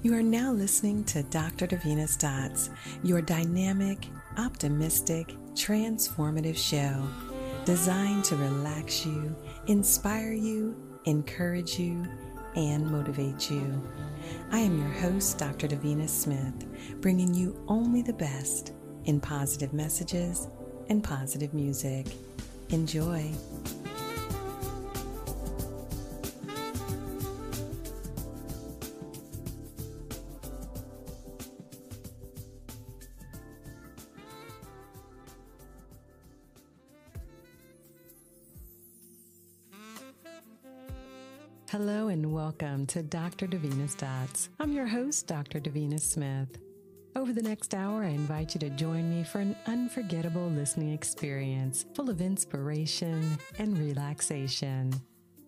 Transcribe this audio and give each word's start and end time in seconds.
You 0.00 0.14
are 0.14 0.22
now 0.22 0.52
listening 0.52 1.02
to 1.04 1.24
Dr. 1.24 1.66
Davina's 1.66 2.16
Dots, 2.16 2.70
your 3.02 3.20
dynamic, 3.20 4.06
optimistic, 4.36 5.34
transformative 5.54 6.56
show 6.56 7.02
designed 7.64 8.22
to 8.26 8.36
relax 8.36 9.04
you, 9.04 9.34
inspire 9.66 10.32
you, 10.32 10.76
encourage 11.06 11.80
you, 11.80 12.06
and 12.54 12.88
motivate 12.88 13.50
you. 13.50 13.82
I 14.52 14.60
am 14.60 14.78
your 14.78 14.88
host, 14.88 15.36
Dr. 15.36 15.66
Davina 15.66 16.08
Smith, 16.08 17.00
bringing 17.00 17.34
you 17.34 17.60
only 17.66 18.00
the 18.00 18.12
best 18.12 18.74
in 19.06 19.20
positive 19.20 19.72
messages 19.72 20.46
and 20.90 21.02
positive 21.02 21.52
music. 21.54 22.06
Enjoy. 22.68 23.32
Welcome 42.60 42.86
to 42.86 43.02
Dr. 43.04 43.46
Davina's 43.46 43.94
Dots. 43.94 44.48
I'm 44.58 44.72
your 44.72 44.86
host, 44.86 45.28
Dr. 45.28 45.60
Davina 45.60 46.00
Smith. 46.00 46.58
Over 47.14 47.32
the 47.32 47.42
next 47.42 47.72
hour, 47.72 48.02
I 48.02 48.08
invite 48.08 48.54
you 48.54 48.58
to 48.60 48.70
join 48.70 49.08
me 49.10 49.22
for 49.22 49.38
an 49.38 49.54
unforgettable 49.66 50.48
listening 50.48 50.92
experience 50.92 51.84
full 51.94 52.10
of 52.10 52.20
inspiration 52.20 53.38
and 53.60 53.78
relaxation. 53.78 54.92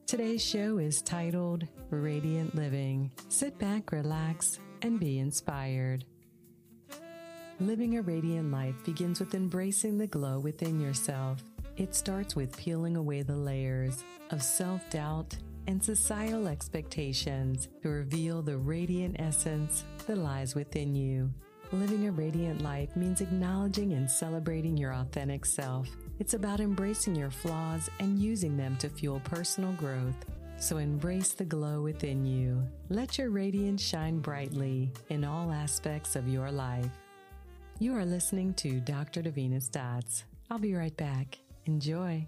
Today's 0.06 0.44
show 0.44 0.78
is 0.78 1.02
titled 1.02 1.66
Radiant 1.90 2.54
Living. 2.54 3.10
Sit 3.28 3.58
back, 3.58 3.90
relax, 3.90 4.60
and 4.82 5.00
be 5.00 5.18
inspired. 5.18 6.04
Living 7.58 7.98
a 7.98 8.02
radiant 8.02 8.52
life 8.52 8.76
begins 8.84 9.18
with 9.18 9.34
embracing 9.34 9.98
the 9.98 10.06
glow 10.06 10.38
within 10.38 10.78
yourself. 10.78 11.42
It 11.76 11.92
starts 11.96 12.36
with 12.36 12.56
peeling 12.56 12.96
away 12.96 13.22
the 13.22 13.36
layers 13.36 14.04
of 14.30 14.44
self 14.44 14.88
doubt 14.90 15.36
and 15.70 15.82
societal 15.82 16.48
expectations 16.48 17.68
to 17.80 17.88
reveal 17.88 18.42
the 18.42 18.56
radiant 18.56 19.16
essence 19.20 19.84
that 20.06 20.18
lies 20.18 20.56
within 20.56 20.96
you. 20.96 21.32
Living 21.70 22.08
a 22.08 22.10
radiant 22.10 22.60
life 22.60 22.94
means 22.96 23.20
acknowledging 23.20 23.92
and 23.92 24.10
celebrating 24.10 24.76
your 24.76 24.92
authentic 24.92 25.46
self. 25.46 25.88
It's 26.18 26.34
about 26.34 26.58
embracing 26.58 27.14
your 27.14 27.30
flaws 27.30 27.88
and 28.00 28.18
using 28.18 28.56
them 28.56 28.76
to 28.78 28.88
fuel 28.88 29.20
personal 29.20 29.72
growth. 29.74 30.26
So 30.58 30.78
embrace 30.78 31.32
the 31.34 31.44
glow 31.44 31.82
within 31.82 32.26
you. 32.26 32.62
Let 32.88 33.16
your 33.16 33.30
radiance 33.30 33.80
shine 33.80 34.18
brightly 34.18 34.90
in 35.08 35.24
all 35.24 35.52
aspects 35.52 36.16
of 36.16 36.28
your 36.28 36.50
life. 36.50 36.90
You 37.78 37.94
are 37.94 38.04
listening 38.04 38.54
to 38.54 38.80
Dr. 38.80 39.22
Davina's 39.22 39.68
Dots. 39.68 40.24
I'll 40.50 40.58
be 40.58 40.74
right 40.74 40.96
back. 40.96 41.38
Enjoy. 41.66 42.26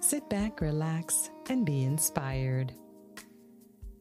Sit 0.00 0.28
back, 0.28 0.60
relax, 0.60 1.30
and 1.48 1.64
be 1.64 1.84
inspired. 1.84 2.72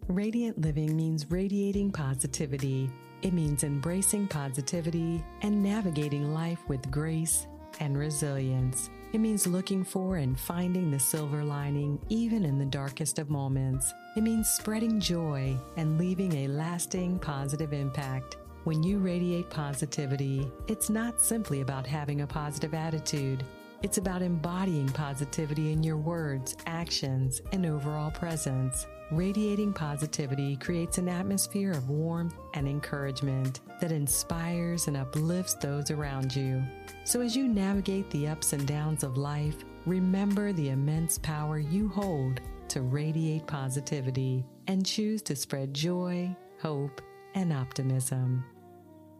Radiant 0.07 0.59
living 0.59 0.95
means 0.95 1.29
radiating 1.29 1.91
positivity. 1.91 2.89
It 3.21 3.31
means 3.31 3.63
embracing 3.63 4.27
positivity 4.27 5.23
and 5.43 5.61
navigating 5.61 6.33
life 6.33 6.67
with 6.67 6.89
grace 6.89 7.45
and 7.79 7.95
resilience. 7.95 8.89
It 9.13 9.19
means 9.19 9.45
looking 9.45 9.83
for 9.83 10.17
and 10.17 10.39
finding 10.39 10.89
the 10.89 10.99
silver 10.99 11.43
lining 11.43 11.99
even 12.09 12.43
in 12.43 12.57
the 12.57 12.65
darkest 12.65 13.19
of 13.19 13.29
moments. 13.29 13.93
It 14.17 14.21
means 14.21 14.49
spreading 14.49 14.99
joy 14.99 15.55
and 15.77 15.99
leaving 15.99 16.33
a 16.33 16.47
lasting 16.47 17.19
positive 17.19 17.71
impact. 17.71 18.37
When 18.69 18.83
you 18.83 18.99
radiate 18.99 19.49
positivity, 19.49 20.47
it's 20.67 20.91
not 20.91 21.19
simply 21.19 21.61
about 21.61 21.87
having 21.87 22.21
a 22.21 22.27
positive 22.27 22.75
attitude. 22.75 23.43
It's 23.81 23.97
about 23.97 24.21
embodying 24.21 24.89
positivity 24.89 25.71
in 25.71 25.81
your 25.81 25.97
words, 25.97 26.55
actions, 26.67 27.41
and 27.51 27.65
overall 27.65 28.11
presence. 28.11 28.85
Radiating 29.09 29.73
positivity 29.73 30.55
creates 30.55 30.99
an 30.99 31.09
atmosphere 31.09 31.71
of 31.71 31.89
warmth 31.89 32.35
and 32.53 32.67
encouragement 32.67 33.61
that 33.81 33.91
inspires 33.91 34.87
and 34.87 34.97
uplifts 34.97 35.55
those 35.55 35.89
around 35.89 36.35
you. 36.35 36.61
So, 37.05 37.21
as 37.21 37.35
you 37.35 37.47
navigate 37.47 38.11
the 38.11 38.27
ups 38.27 38.53
and 38.53 38.67
downs 38.67 39.03
of 39.03 39.17
life, 39.17 39.65
remember 39.87 40.53
the 40.53 40.69
immense 40.69 41.17
power 41.17 41.57
you 41.57 41.89
hold 41.89 42.39
to 42.67 42.83
radiate 42.83 43.47
positivity 43.47 44.45
and 44.67 44.85
choose 44.85 45.23
to 45.23 45.35
spread 45.35 45.73
joy, 45.73 46.35
hope, 46.61 47.01
and 47.33 47.51
optimism. 47.51 48.43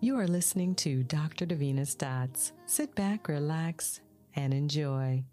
You 0.01 0.17
are 0.17 0.27
listening 0.29 0.75
to 0.75 1.03
Dr. 1.03 1.45
Davina's 1.45 1.93
Dots. 1.93 2.53
Sit 2.65 2.95
back, 2.95 3.27
relax, 3.27 3.99
and 4.33 4.53
enjoy. 4.53 5.25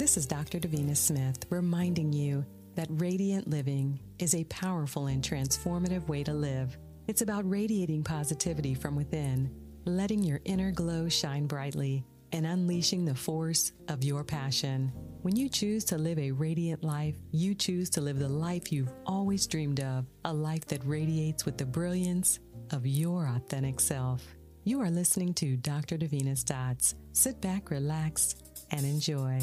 This 0.00 0.16
is 0.16 0.24
Dr. 0.24 0.58
Davina 0.58 0.96
Smith 0.96 1.44
reminding 1.50 2.10
you 2.10 2.42
that 2.74 2.88
radiant 2.88 3.48
living 3.48 4.00
is 4.18 4.34
a 4.34 4.44
powerful 4.44 5.08
and 5.08 5.22
transformative 5.22 6.08
way 6.08 6.24
to 6.24 6.32
live. 6.32 6.78
It's 7.06 7.20
about 7.20 7.46
radiating 7.46 8.02
positivity 8.02 8.72
from 8.72 8.96
within, 8.96 9.54
letting 9.84 10.22
your 10.22 10.40
inner 10.46 10.72
glow 10.72 11.10
shine 11.10 11.46
brightly, 11.46 12.02
and 12.32 12.46
unleashing 12.46 13.04
the 13.04 13.14
force 13.14 13.72
of 13.88 14.02
your 14.02 14.24
passion. 14.24 14.90
When 15.20 15.36
you 15.36 15.50
choose 15.50 15.84
to 15.84 15.98
live 15.98 16.18
a 16.18 16.30
radiant 16.30 16.82
life, 16.82 17.16
you 17.30 17.54
choose 17.54 17.90
to 17.90 18.00
live 18.00 18.18
the 18.18 18.26
life 18.26 18.72
you've 18.72 18.94
always 19.04 19.46
dreamed 19.46 19.80
of, 19.80 20.06
a 20.24 20.32
life 20.32 20.64
that 20.68 20.80
radiates 20.86 21.44
with 21.44 21.58
the 21.58 21.66
brilliance 21.66 22.38
of 22.70 22.86
your 22.86 23.26
authentic 23.26 23.78
self. 23.80 24.26
You 24.64 24.80
are 24.80 24.90
listening 24.90 25.34
to 25.34 25.58
Dr. 25.58 25.98
Davina's 25.98 26.42
Dots. 26.42 26.94
Sit 27.12 27.42
back, 27.42 27.70
relax, 27.70 28.34
and 28.70 28.86
enjoy. 28.86 29.40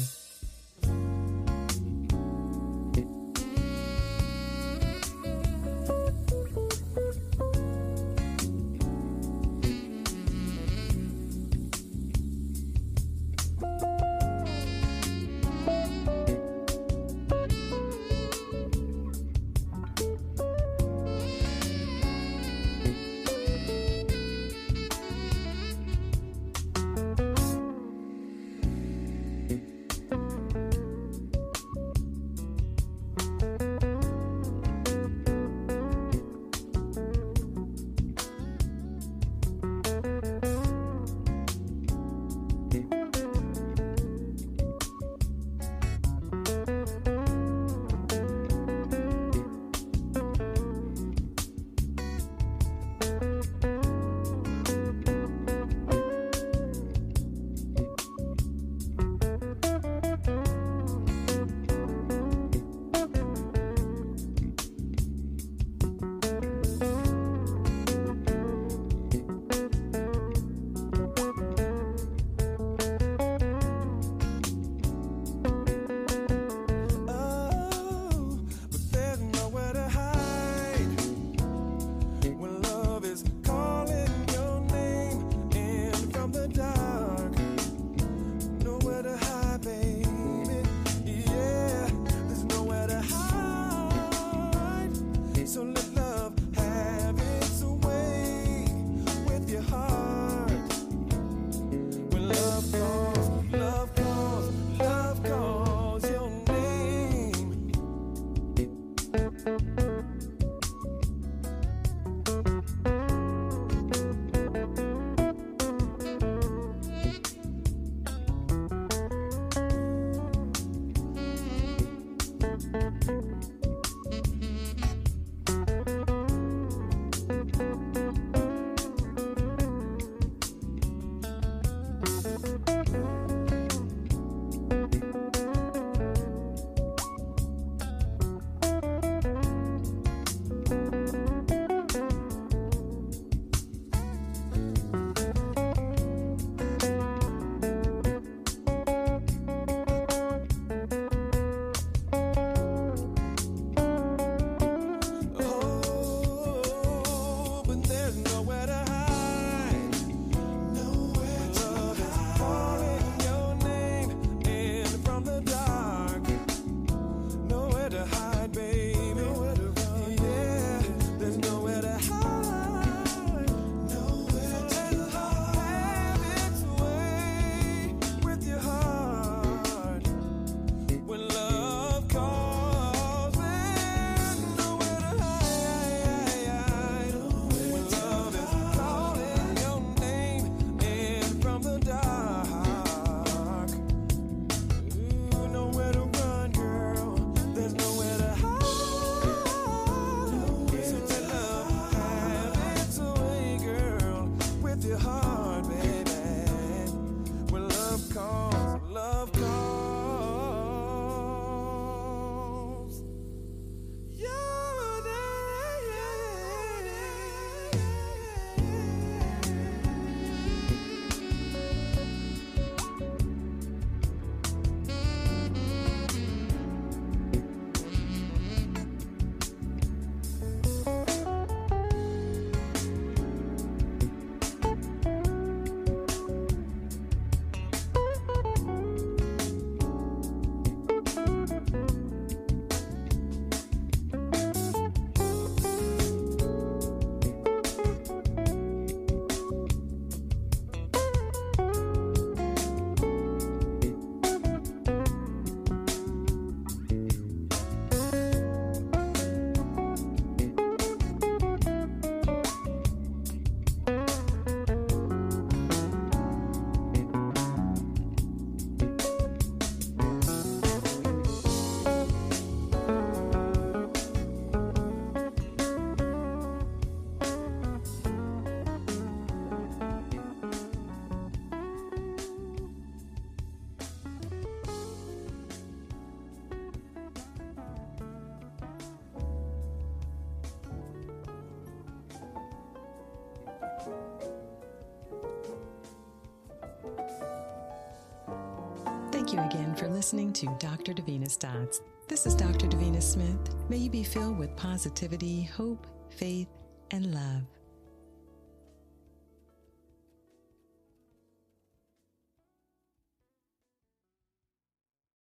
your 204.88 204.96
heart. 204.96 205.27
Again 299.48 299.74
for 299.74 299.88
listening 299.88 300.30
to 300.30 300.46
Dr. 300.58 300.92
Davina's 300.92 301.38
Dots. 301.38 301.80
This 302.06 302.26
is 302.26 302.34
Dr. 302.34 302.66
Davina 302.66 303.02
Smith. 303.02 303.54
May 303.70 303.78
you 303.78 303.88
be 303.88 304.02
filled 304.02 304.36
with 304.36 304.54
positivity, 304.56 305.44
hope, 305.44 305.86
faith, 306.10 306.48
and 306.90 307.14
love. 307.14 307.57